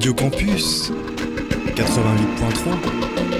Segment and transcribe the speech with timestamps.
[0.00, 0.90] Radio Campus
[1.76, 3.39] 88.3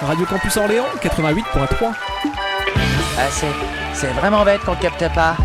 [0.00, 1.94] Radio Campus Orléans 88.3.
[3.18, 3.26] Ah,
[3.92, 5.36] c'est vraiment bête qu'on capte pas.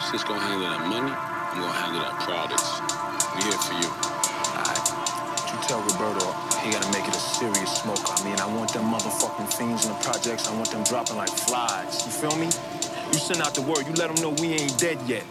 [0.00, 1.12] Sis gonna handle that money.
[1.12, 2.80] I'm gonna handle that products.
[3.36, 3.90] We here for you.
[4.56, 4.84] Alright.
[5.52, 6.26] You tell Roberto
[6.64, 8.00] he gotta make it a serious smoke.
[8.06, 10.48] I mean, I want them motherfucking things in the projects.
[10.48, 12.04] I want them dropping like flies.
[12.06, 12.46] You feel me?
[13.12, 13.86] You send out the word.
[13.86, 15.24] You let them know we ain't dead yet.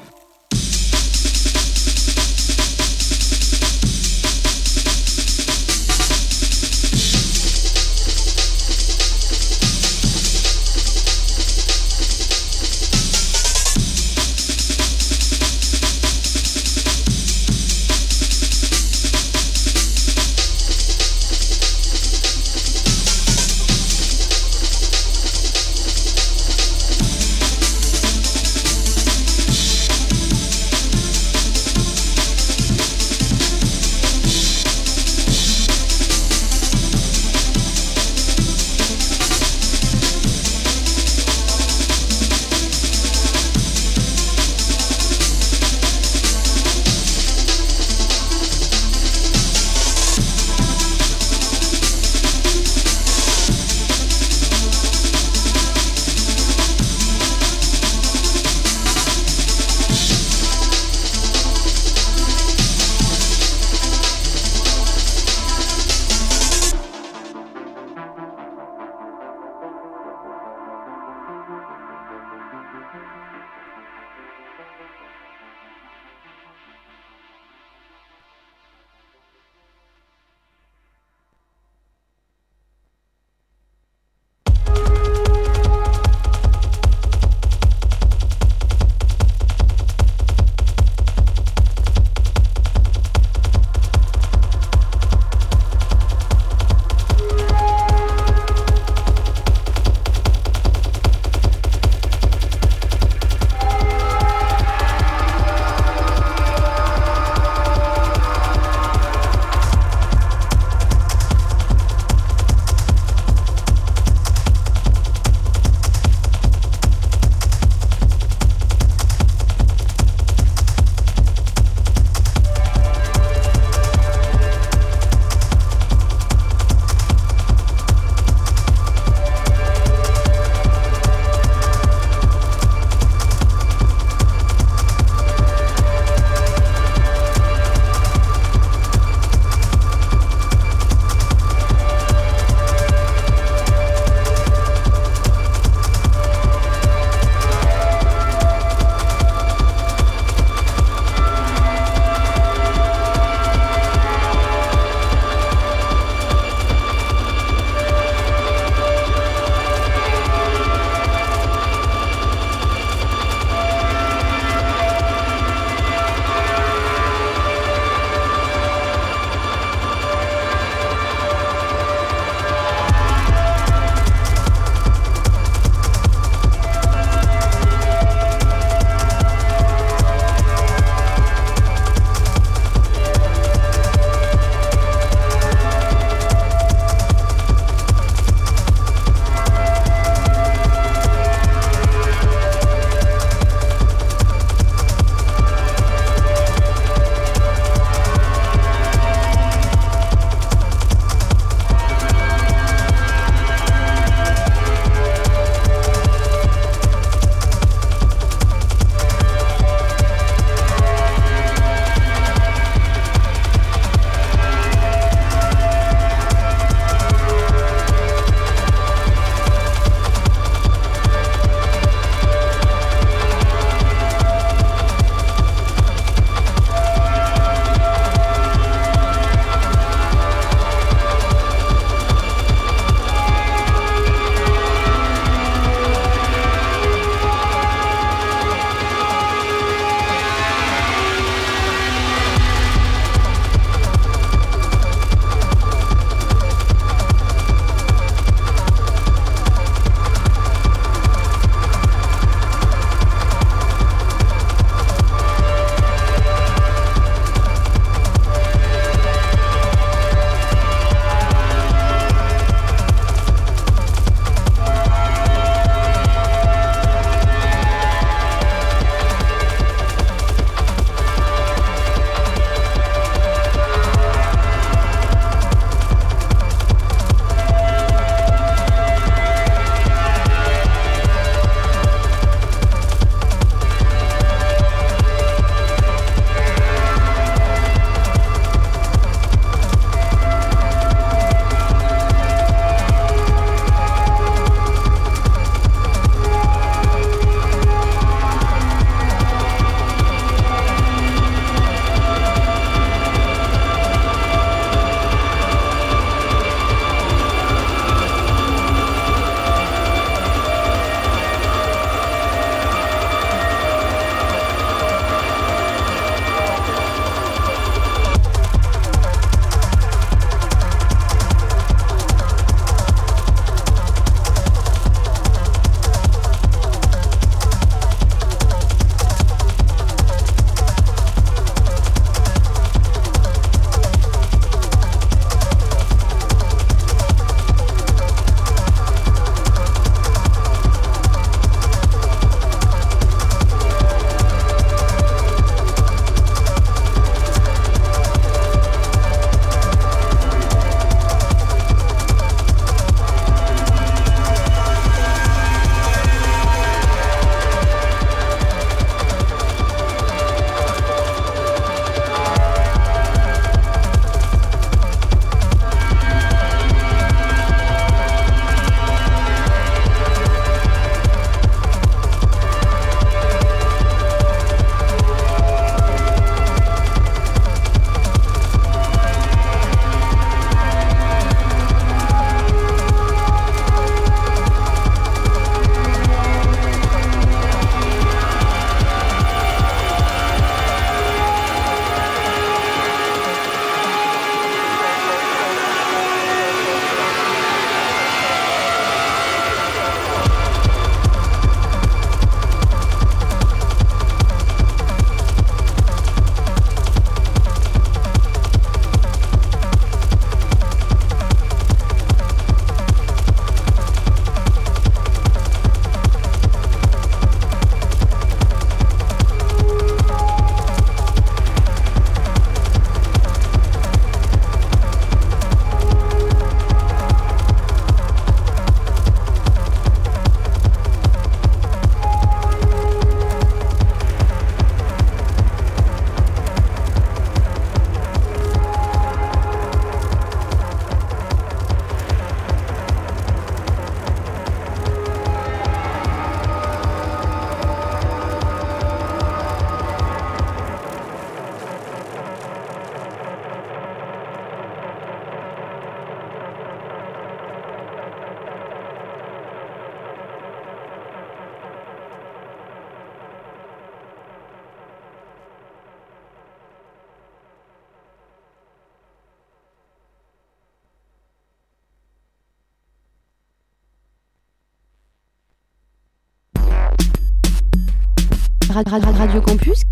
[478.74, 479.84] Radio Campus.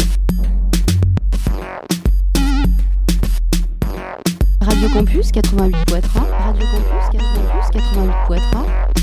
[4.60, 6.02] Radio Campus 88.3.
[6.48, 9.01] Radio Campus 88.3.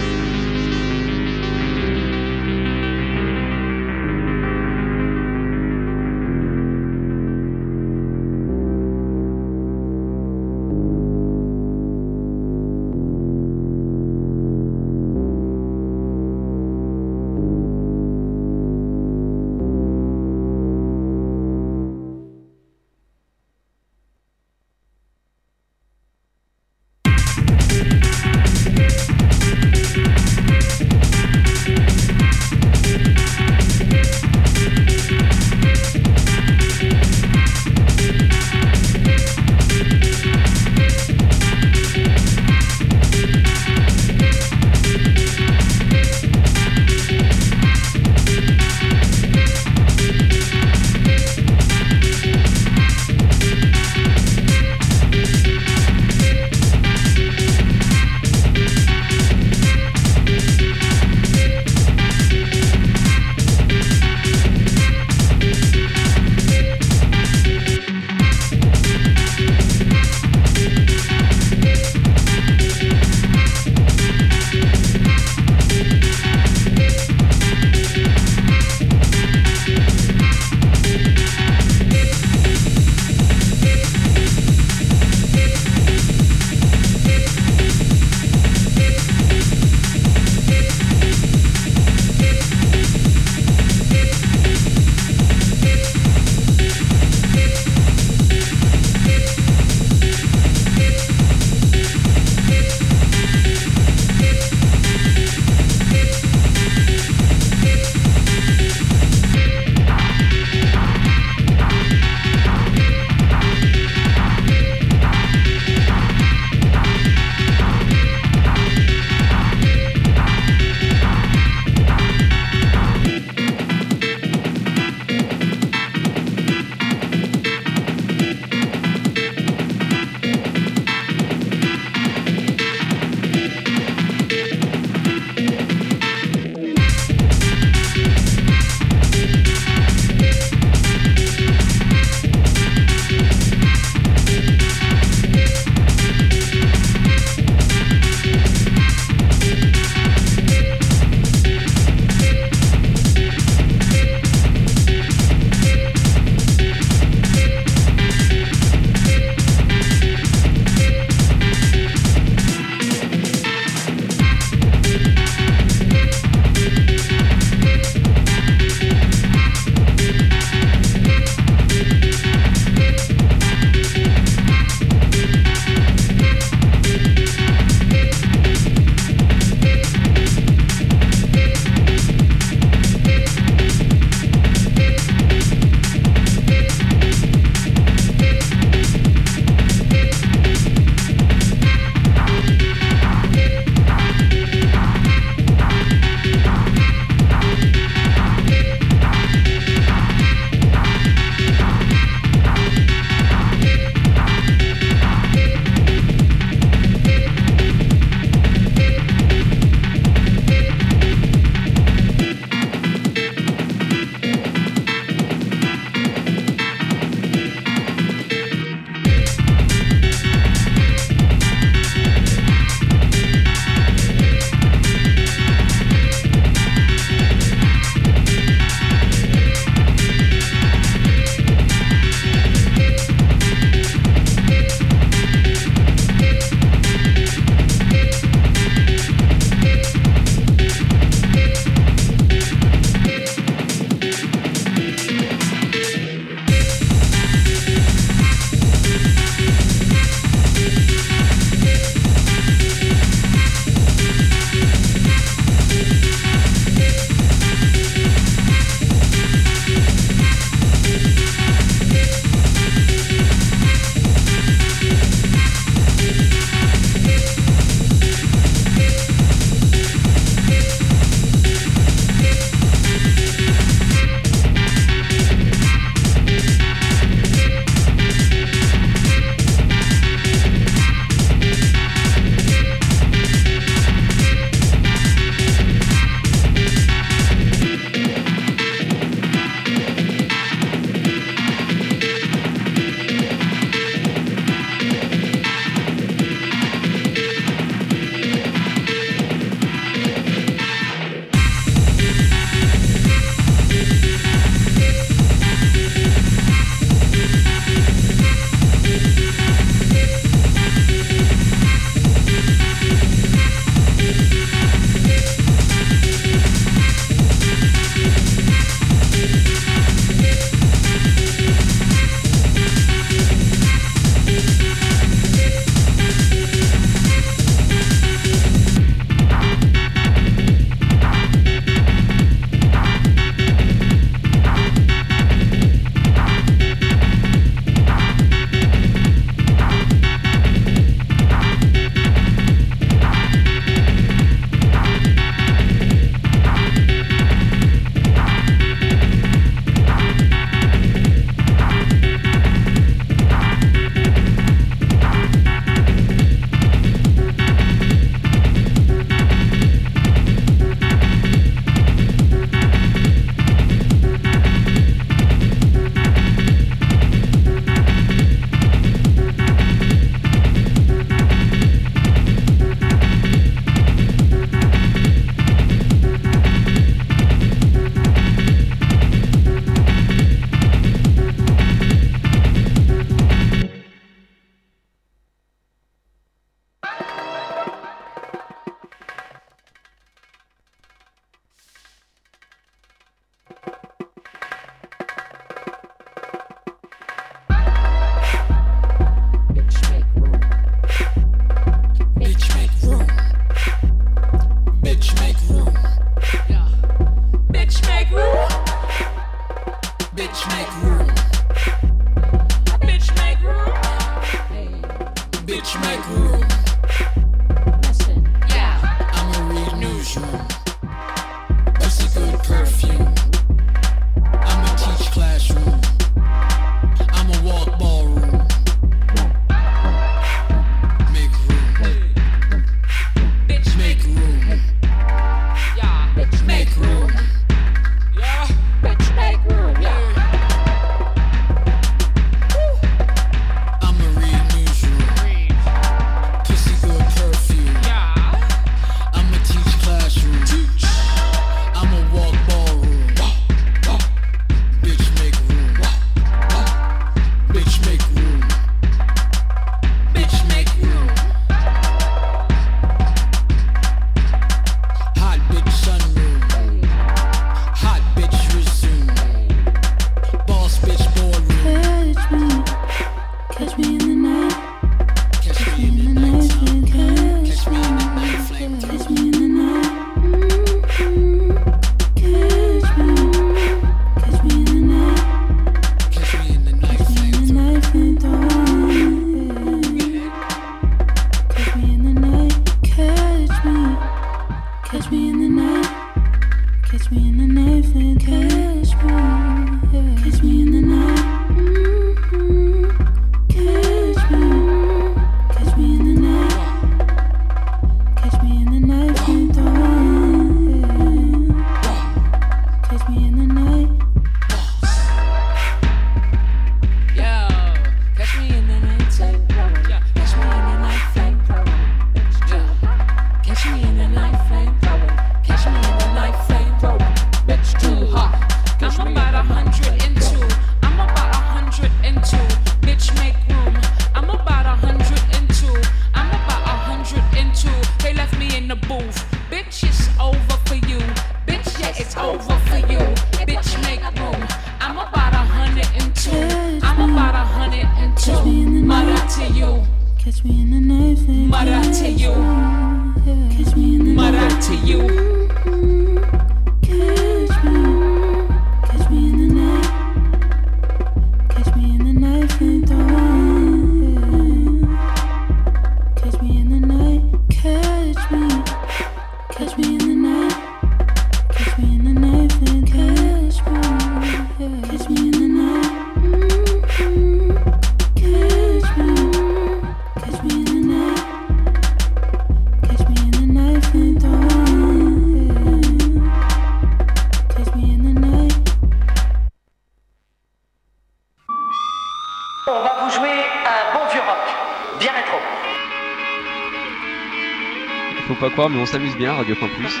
[598.80, 600.00] on s'amuse bien, Radio Campus.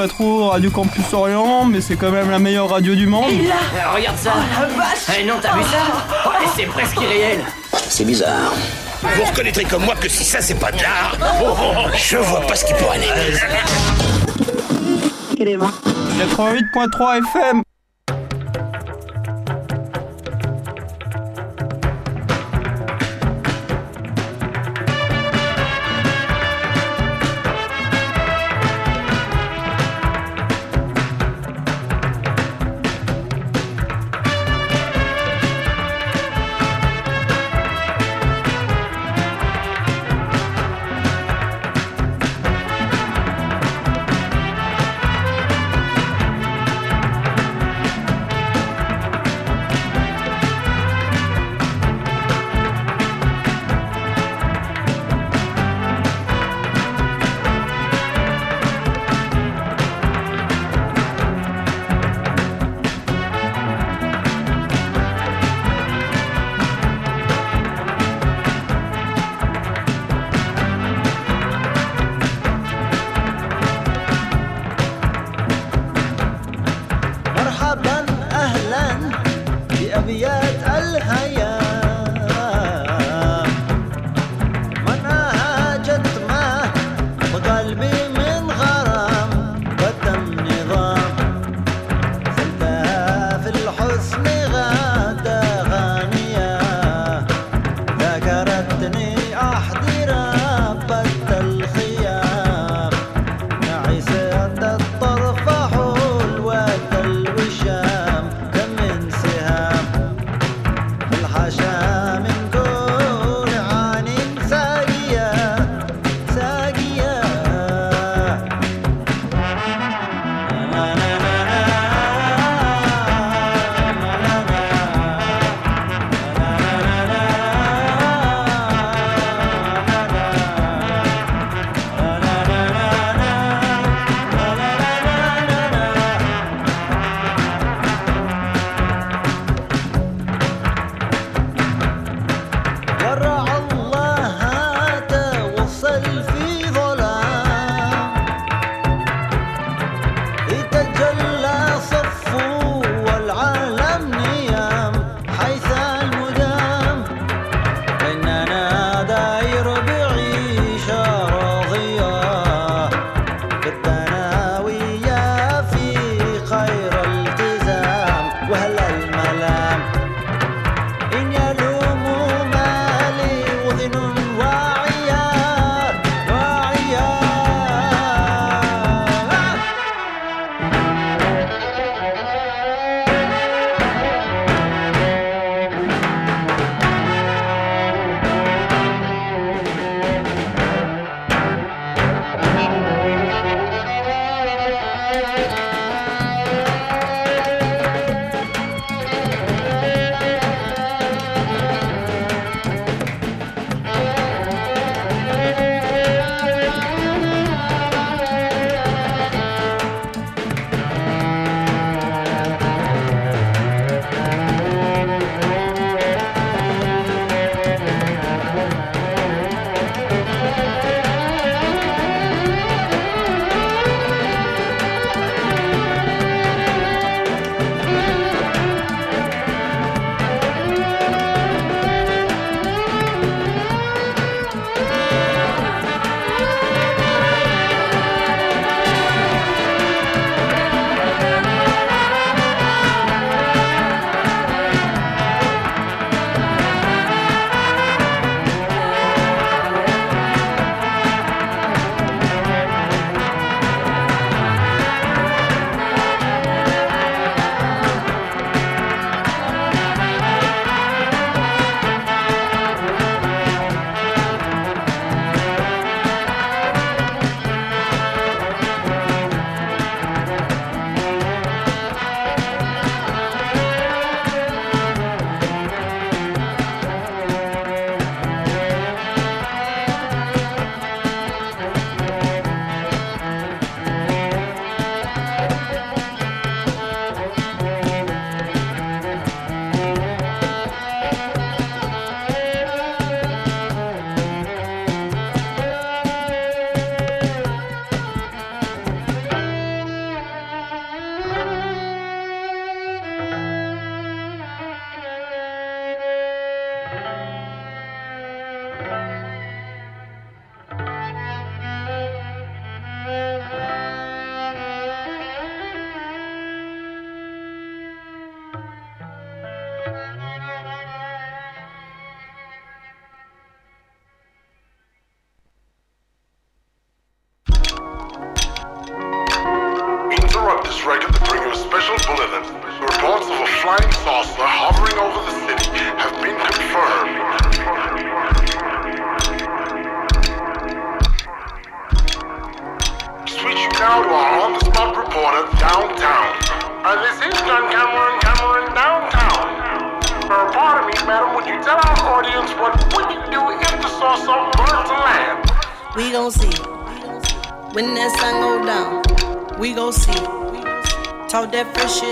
[0.00, 3.30] Pas trop Radio Campus Orient, mais c'est quand même la meilleure radio du monde.
[3.30, 4.32] Et là Euh, Regarde ça.
[5.18, 7.40] Eh non, t'as vu ça Ouais, C'est presque irréel.
[7.86, 8.50] C'est bizarre.
[9.02, 12.16] Vous reconnaîtrez comme moi que si ça c'est pas de l'art, oh, oh, oh, je
[12.16, 13.08] vois pas ce qui pourrait aller.
[15.38, 17.62] 88.3 FM
[361.40, 362.02] Talk that fresh.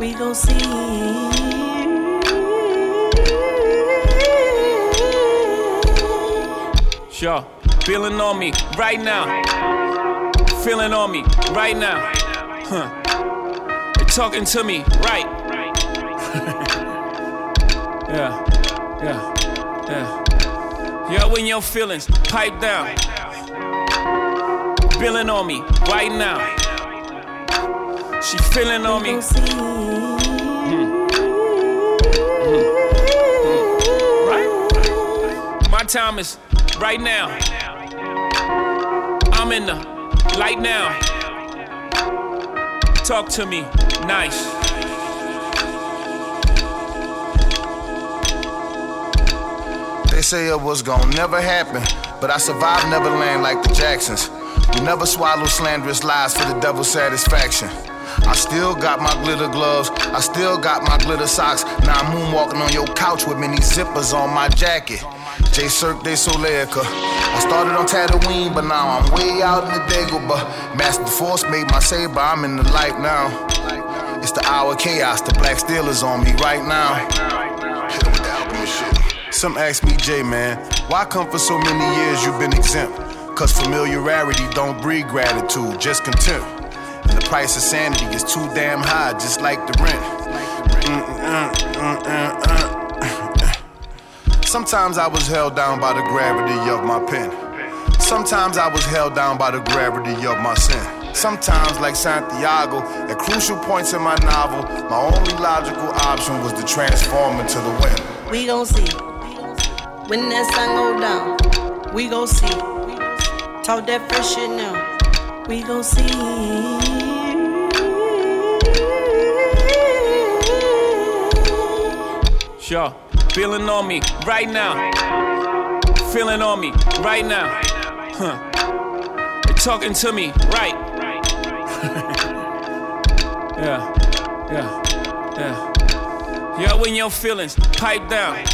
[0.00, 0.58] We gon' see.
[7.12, 7.46] Sure.
[7.84, 9.26] Feeling on me right now.
[10.64, 11.22] Feeling on me
[11.52, 12.00] right now.
[12.64, 12.90] Huh.
[14.08, 15.26] Talking to me right.
[18.08, 18.44] yeah.
[19.04, 19.34] Yeah.
[19.88, 21.28] Yeah.
[21.28, 22.88] Yo, in your feelings, pipe down.
[24.98, 26.55] Feeling on me right now.
[28.36, 29.14] She feeling on me.
[34.26, 35.68] Right?
[35.70, 36.36] My time is
[36.78, 37.28] right now.
[39.32, 39.74] I'm in the
[40.38, 40.98] light now.
[43.04, 43.62] Talk to me
[44.06, 44.44] nice.
[50.10, 51.82] They say it was gonna never happen,
[52.20, 54.28] but I survived Neverland like the Jacksons.
[54.74, 57.68] We never swallow slanderous lies for the devil's satisfaction.
[58.26, 61.64] I still got my glitter gloves, I still got my glitter socks.
[61.86, 65.02] Now I'm moonwalking on your couch with many zippers on my jacket.
[65.52, 66.82] J Cirque de Soleica.
[66.84, 70.76] I started on Tatooine, but now I'm way out in the Dagobah.
[70.76, 73.46] Master Force made my saber, I'm in the light now.
[74.22, 77.08] It's the hour chaos, the black steel is on me right now.
[79.30, 80.56] Some ask me, J man,
[80.88, 82.98] why come for so many years you've been exempt?
[83.36, 86.55] Cause familiarity don't breed gratitude, just contempt.
[87.16, 90.02] The price of sanity is too damn high, just like the rent.
[94.44, 97.30] Sometimes I was held down by the gravity of my pen.
[98.00, 101.14] Sometimes I was held down by the gravity of my sin.
[101.14, 106.62] Sometimes, like Santiago, at crucial points in my novel, my only logical option was to
[106.66, 108.30] transform into the wind.
[108.30, 108.92] We gon' see.
[110.08, 112.46] When that sun go down, we gon' see.
[113.64, 115.46] Talk that fresh shit now.
[115.48, 117.05] We gon' see.
[122.66, 122.90] Sure.
[123.30, 124.90] Feeling on me right now.
[126.12, 127.60] Feeling on me right now.
[127.62, 128.50] Huh.
[129.46, 130.74] They talking to me right.
[133.56, 133.94] yeah.
[134.50, 134.82] Yeah.
[135.36, 135.72] Yeah.
[136.58, 138.44] Yo, in your feelings, pipe down.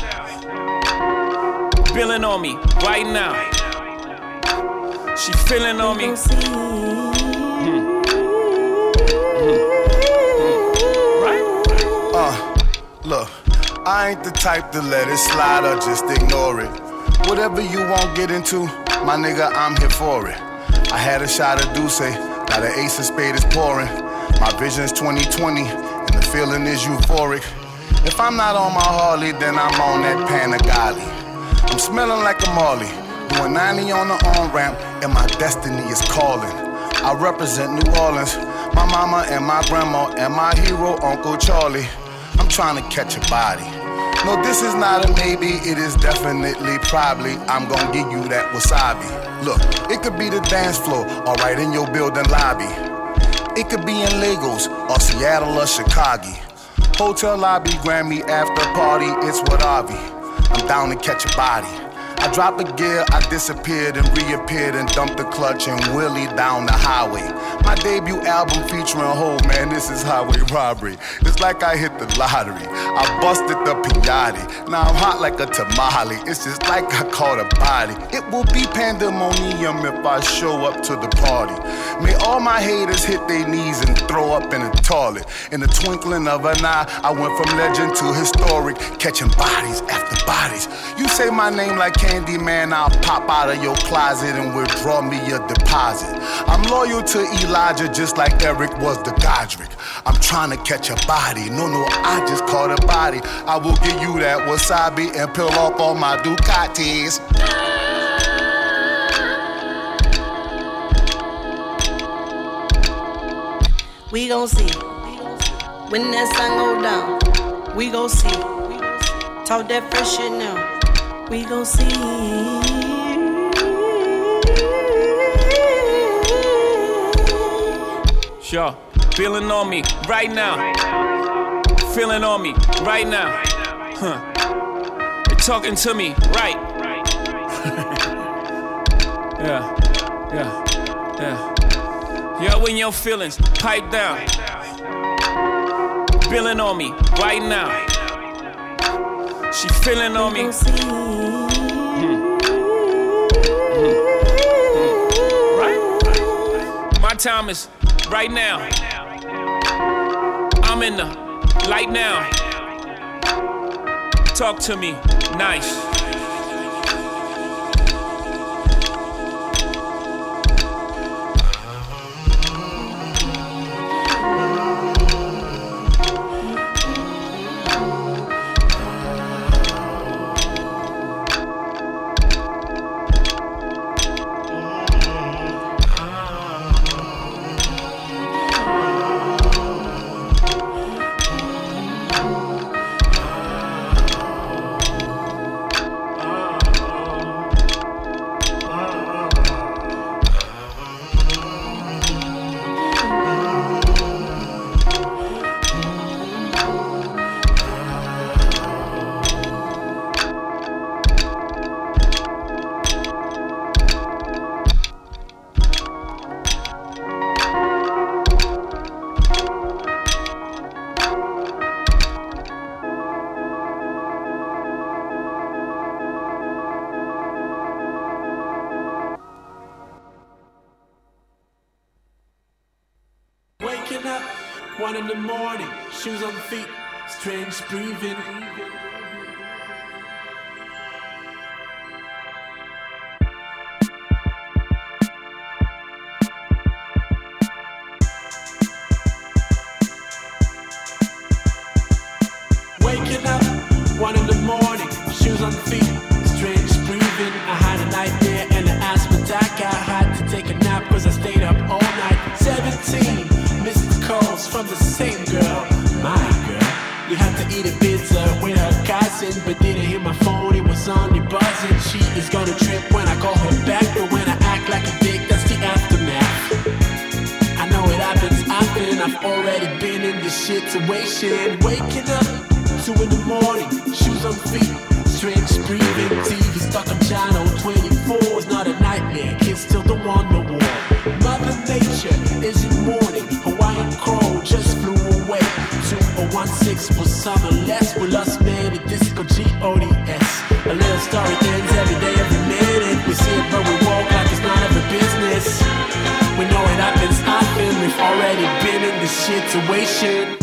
[1.95, 3.33] Feeling on me right now.
[5.17, 6.09] She feeling on me.
[6.09, 6.13] Hmm.
[12.15, 12.55] Uh,
[13.05, 13.31] look,
[13.85, 16.71] I ain't the type to let it slide or just ignore it.
[17.27, 18.67] Whatever you won't get into,
[19.03, 20.39] my nigga, I'm here for it.
[20.93, 22.15] I had a shot of D'ussé,
[22.49, 23.89] now the ace of spade is pouring.
[24.39, 27.43] My vision's 2020, and the feeling is euphoric.
[28.07, 31.03] If I'm not on my Harley, then I'm on that Panigale.
[31.73, 32.87] I'm smelling like a Marley,
[33.35, 36.55] doing 90 on the on ramp, and my destiny is calling.
[37.03, 38.37] I represent New Orleans,
[38.77, 41.89] my mama and my grandma, and my hero, Uncle Charlie.
[42.39, 43.65] I'm trying to catch a body.
[44.25, 47.33] No, this is not a maybe, it is definitely probably.
[47.49, 49.09] I'm gonna give you that wasabi.
[49.45, 49.61] Look,
[49.91, 52.71] it could be the dance floor, or right in your building lobby.
[53.61, 56.29] It could be in Lagos, or Seattle, or Chicago.
[56.97, 59.95] Hotel lobby, Grammy after party, it's what I be.
[60.55, 61.92] I'm down to catch a body.
[62.23, 66.67] I dropped a gear, I disappeared and reappeared and dumped the clutch and wheelie down
[66.67, 67.27] the highway.
[67.65, 70.97] My debut album featuring Hov, man, this is highway robbery.
[71.23, 72.65] It's like I hit the lottery.
[72.69, 74.69] I busted the pinata.
[74.69, 76.17] Now I'm hot like a tamale.
[76.31, 77.95] It's just like I caught a body.
[78.17, 81.59] It will be pandemonium if I show up to the party.
[82.05, 85.27] May all my haters hit their knees and throw up in a toilet.
[85.51, 90.25] In the twinkling of an eye, I went from legend to historic, catching bodies after
[90.25, 90.69] bodies.
[90.97, 95.17] You say my name like Man, I'll pop out of your closet and withdraw me
[95.27, 96.15] your deposit.
[96.47, 99.71] I'm loyal to Elijah just like Eric was to Godric.
[100.05, 101.49] I'm trying to catch a body.
[101.49, 103.21] No, no, I just caught a body.
[103.47, 107.19] I will give you that wasabi and peel off all my Ducatis.
[114.13, 114.71] We gon' see.
[115.89, 118.29] When that sun go down, we gon' see.
[119.47, 120.62] Talk that fresh shit now
[121.31, 121.89] we gon' see.
[128.43, 128.77] Sure,
[129.15, 130.57] feeling on me right now.
[131.95, 133.43] Feeling on me right now.
[133.97, 134.21] Huh.
[135.29, 136.57] They're talking to me right.
[139.41, 139.75] yeah,
[140.33, 140.65] yeah,
[141.19, 142.43] yeah.
[142.43, 144.19] Yo, when your feelings, pipe down.
[146.29, 147.92] Feeling on me right now
[149.53, 150.45] she feeling on me.
[155.59, 156.99] Right?
[157.03, 157.69] My time is
[158.11, 158.67] right now.
[160.63, 161.05] I'm in the
[161.69, 162.31] light now.
[164.35, 164.93] Talk to me,
[165.37, 165.92] nice.
[280.43, 281.57] situation.
[281.63, 282.27] Waking up,
[282.83, 284.75] two in the morning, shoes on feet,
[285.07, 289.39] strange breathing, TV stuck on channel 24 is not a nightmare.
[289.39, 290.59] Kids still don't want no war.
[291.23, 293.27] Mother Nature is in mourning.
[293.47, 295.47] Hawaiian crow just flew away.
[295.87, 297.95] 2016 was summer less.
[297.97, 300.43] with us man the disco G O D S.
[300.67, 302.02] A little story ends every
[307.99, 310.42] already been in this situation.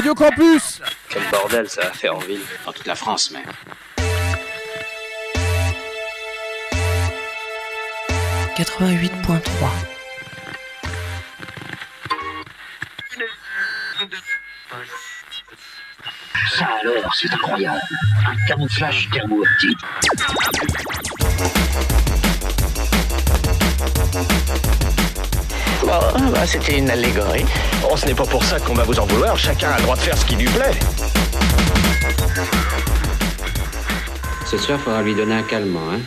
[0.00, 2.40] Radio Campus Quel bordel ça va faire en ville.
[2.64, 3.44] Dans toute la France même.
[8.56, 9.40] «88.3
[16.56, 17.82] Ça alors, c'est incroyable.
[18.26, 19.78] Un camouflage thermo-optique.
[25.90, 27.44] Bon, bah, c'était une allégorie.
[27.82, 29.36] Oh, ce n'est pas pour ça qu'on va vous en vouloir.
[29.36, 30.78] Chacun a le droit de faire ce qui lui plaît.
[34.46, 36.00] Ce soir, faudra lui donner un calmant, hein.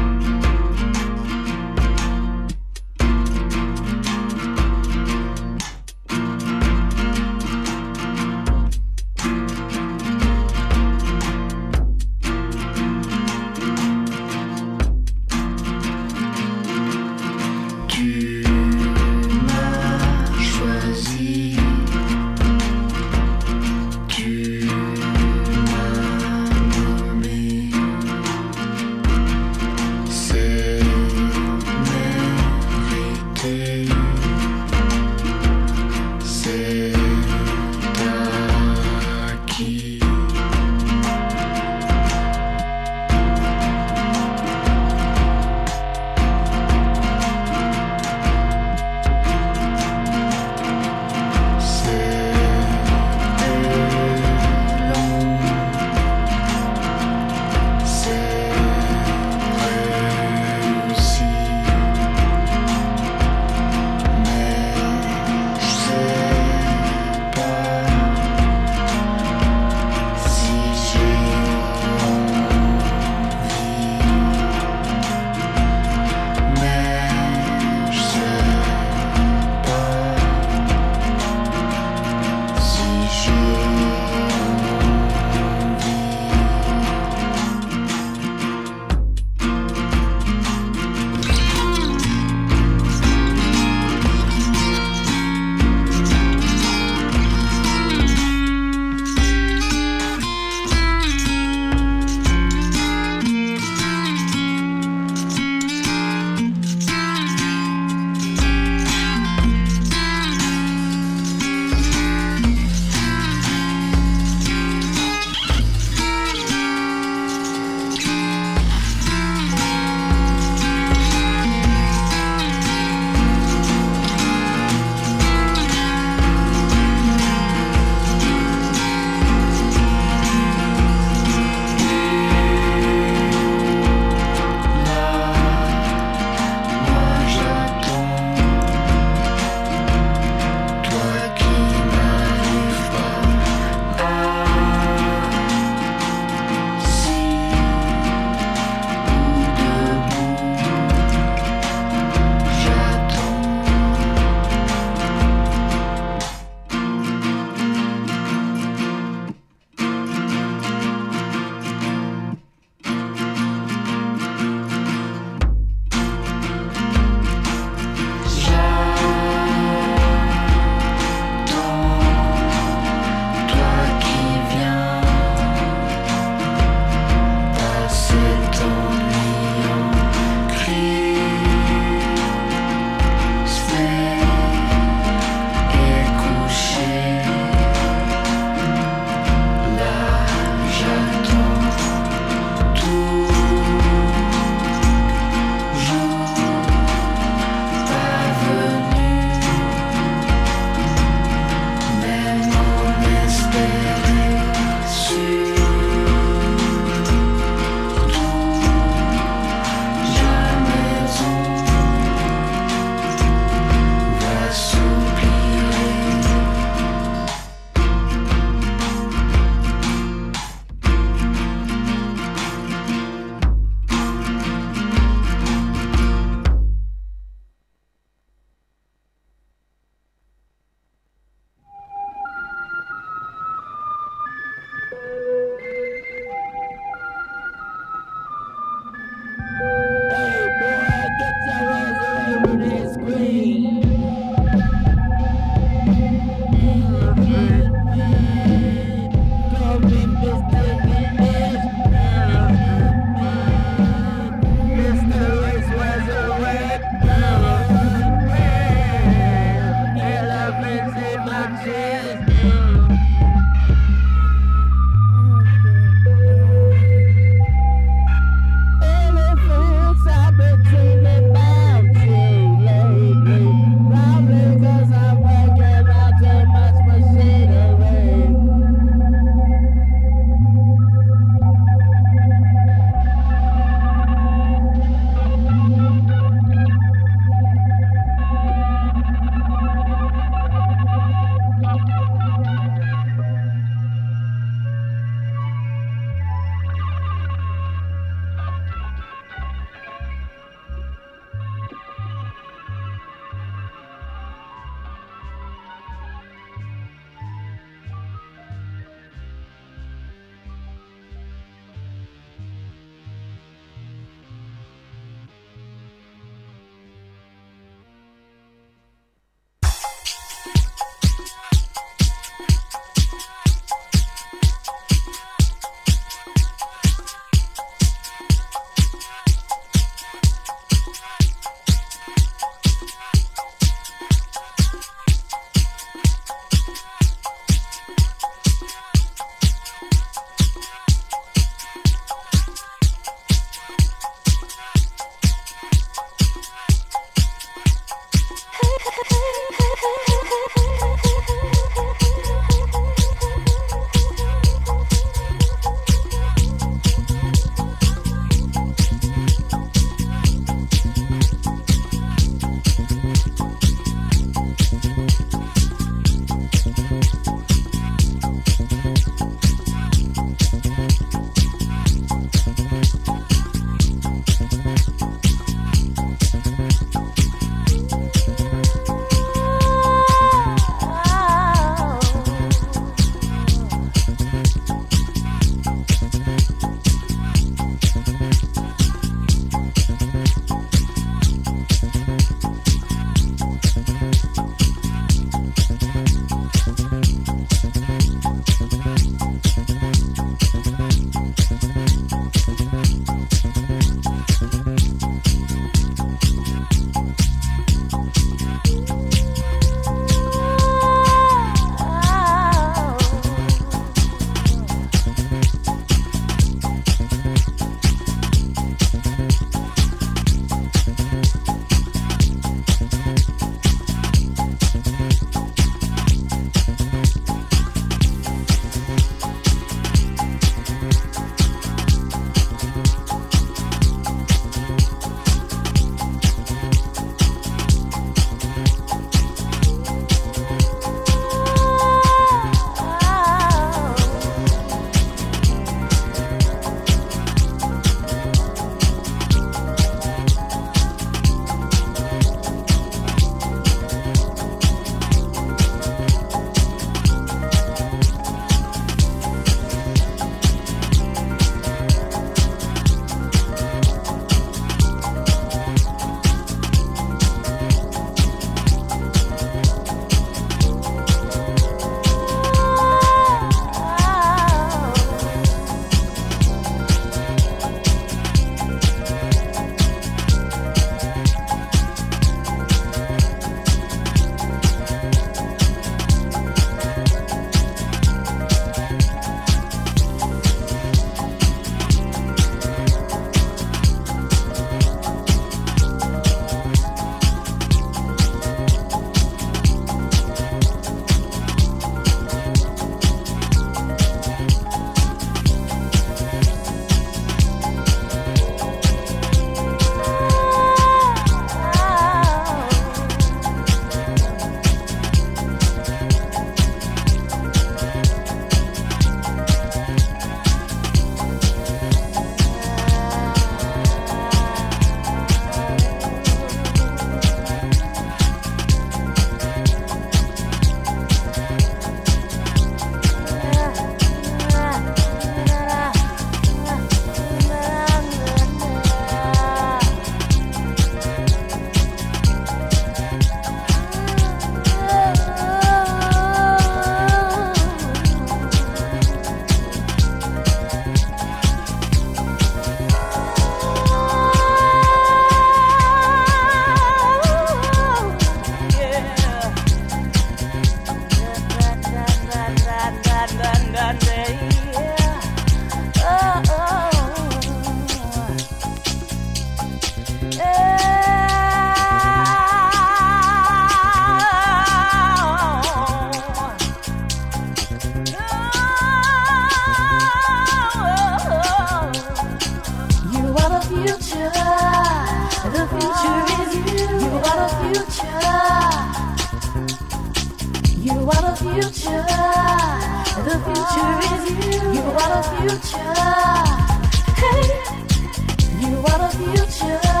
[599.09, 600.00] You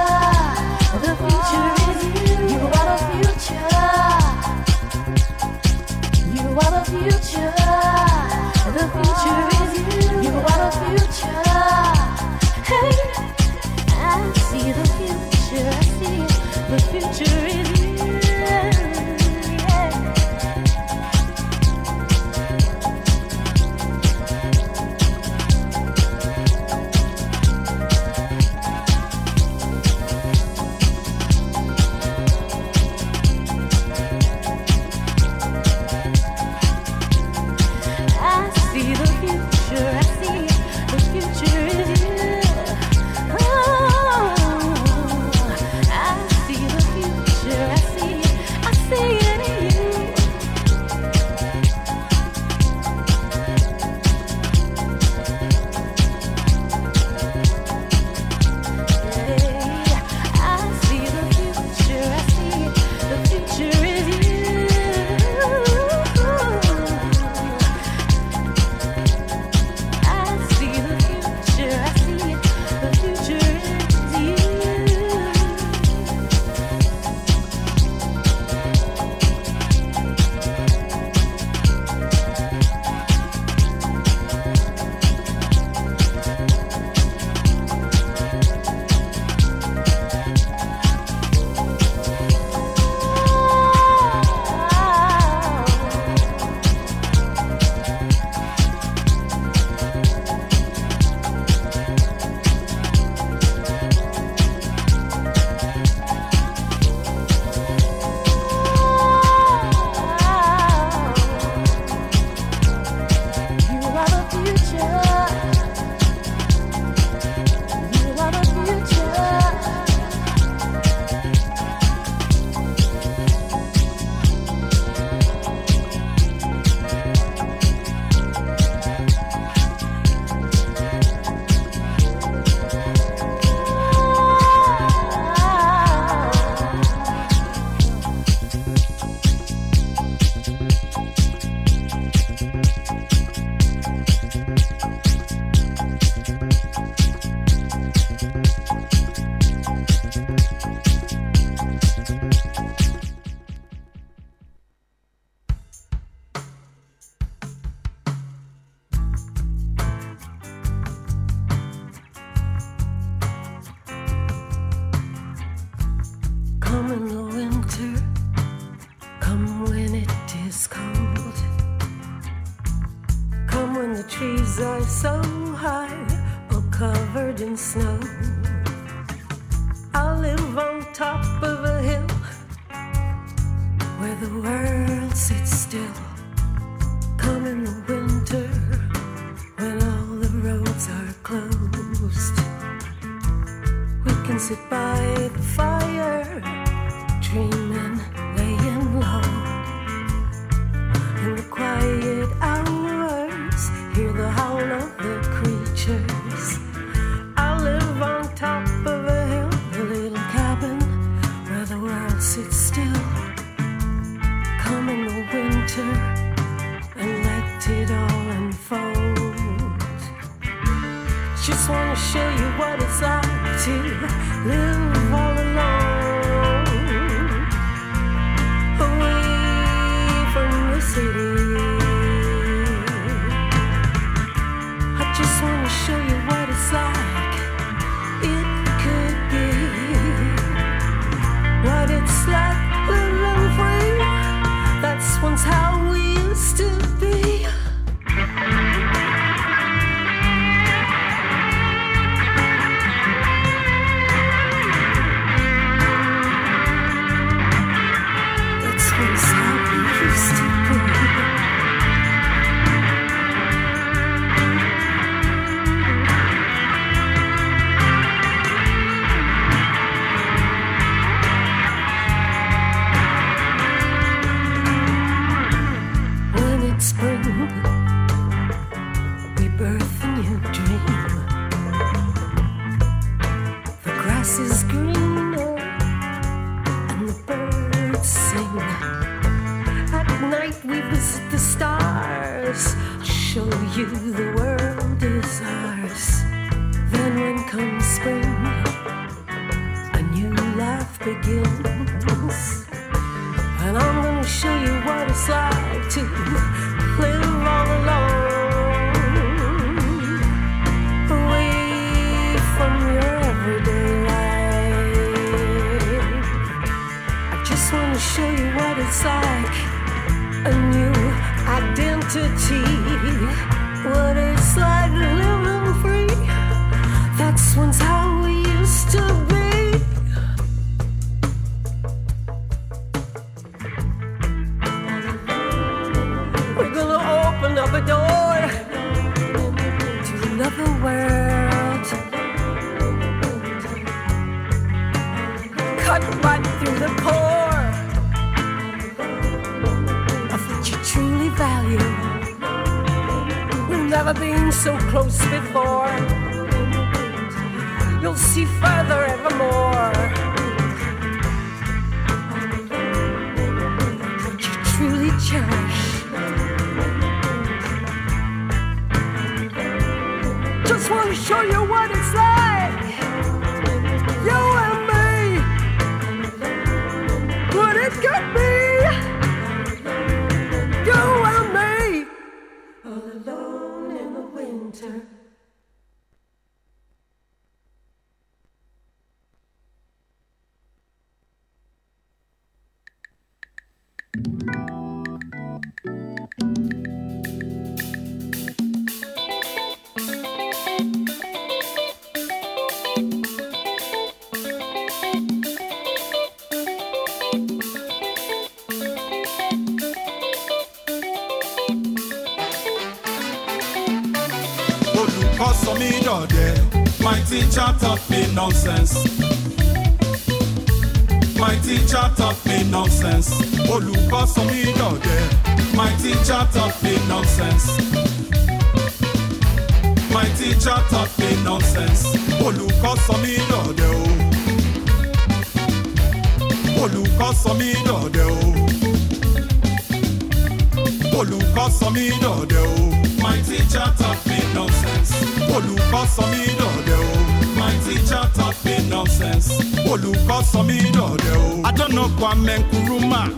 [449.01, 449.49] nonsense.
[449.91, 451.47] olùkọ́ sọ mí dọ̀dẹ̀ o.
[451.69, 451.71] I
[452.17, 453.29] Kwame Nkrumah.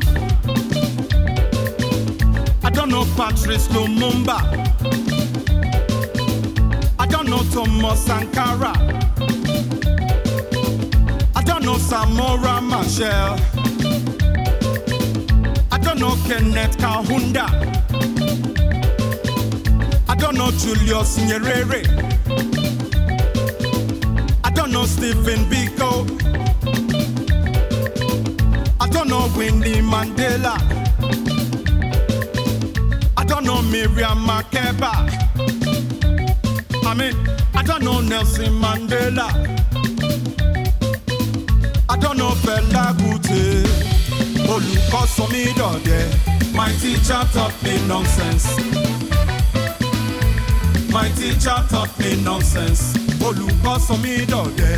[2.67, 2.69] I
[3.17, 4.37] Patrice Lumumba.
[6.99, 7.05] I
[7.53, 8.73] Thomas Sankara.
[11.39, 11.41] I
[11.89, 13.31] Samora Machel.
[15.75, 15.77] I
[16.27, 17.45] Kenneth Kahunda.
[20.11, 20.15] I
[20.61, 22.12] Julius Nyerere.
[25.03, 26.07] Stephen Biko.
[28.79, 30.55] I don't know Winnie Mandela.
[33.17, 34.93] I don't know Miriam Makeba.
[36.85, 37.13] I mean,
[37.53, 39.27] I don't know Nelson Mandela.
[41.89, 43.43] I don't know Fela Kuti.
[44.53, 46.05] Olùkọ́ sọ mí dọ̀dẹ̀.
[46.57, 48.47] My teacher taught me nonsense.
[50.95, 53.02] My teacher taught me nonsense.
[53.27, 54.77] Olùkọ́ sọ mí dọ̀dẹ̀.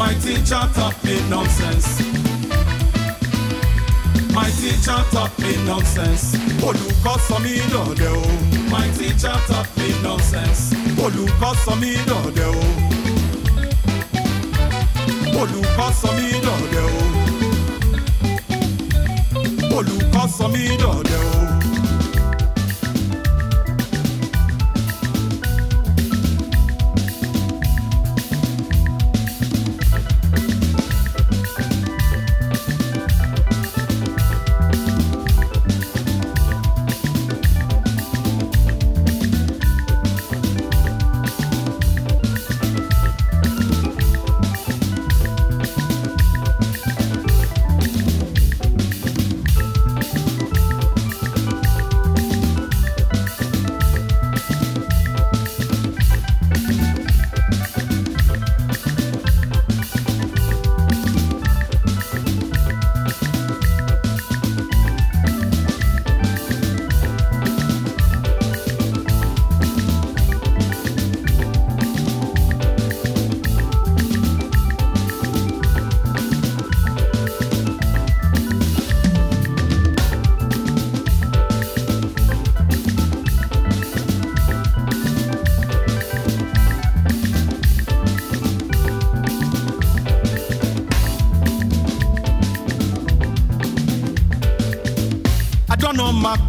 [0.00, 1.88] My teacher taught me nonsense.
[4.36, 6.24] My teacher taught me nonsense.
[6.68, 8.24] Olùkọ́ sọ mí dọ̀dẹ̀ o.
[8.72, 10.62] My teacher taught me nonsense.
[11.04, 12.64] Olùkọ́ sọ mí dọ̀dẹ̀ o.
[15.40, 17.00] Olùkọ́ sọ mí dọ̀dẹ̀ o.
[19.76, 21.32] Olùkọ́ sọ mí dọ̀dẹ̀ o.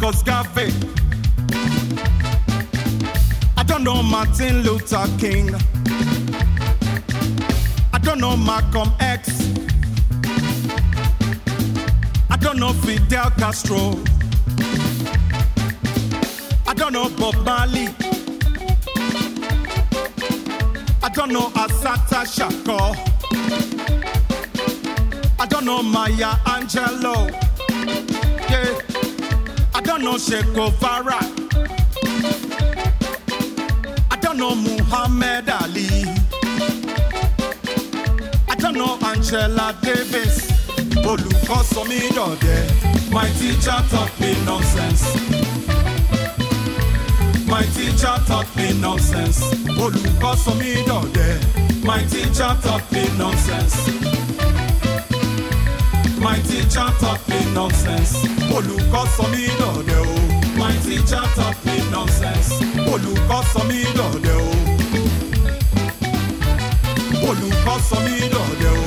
[0.04, 0.70] Marcus Garvey.
[3.56, 5.48] I don't know Martin Luther King.
[7.90, 9.50] I don't know Malcolm X.
[12.28, 13.94] I don't know Fidel Castro.
[16.66, 17.88] I don't know Bob Marley.
[21.02, 22.94] I don't know Assata Shakur.
[25.40, 27.43] I don't know Maya Angelou.
[29.84, 31.18] Don't know Che Guevara.
[34.10, 36.04] I don't know Muhammad Ali.
[38.48, 40.50] I don't know Angela Davis.
[41.10, 42.62] Olùkọ́ sọ mí dọ̀dẹ̀.
[43.16, 45.04] My teacher taught me nonsense.
[47.52, 49.40] My teacher taught me nonsense.
[49.84, 51.36] Olùkọ́ sọ mí dọ̀dẹ̀.
[51.88, 53.76] My teacher taught me nonsense.
[56.26, 57.22] My teacher taught
[57.54, 58.14] nonsense.
[58.56, 60.14] Olùkọ́ sọ mí dọ̀dẹ̀ o.
[60.60, 62.50] My teacher taught me nonsense.
[62.92, 64.50] Olùkọ́ sọ mí dọ̀dẹ̀ o.
[67.28, 68.86] Olùkọ́ sọ mí dọ̀dẹ̀ o.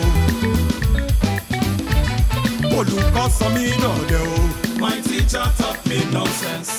[2.77, 4.38] Olùkọ́ sọ mí dọ̀dẹ̀ o.
[4.84, 6.72] My teacher taught me nonsense.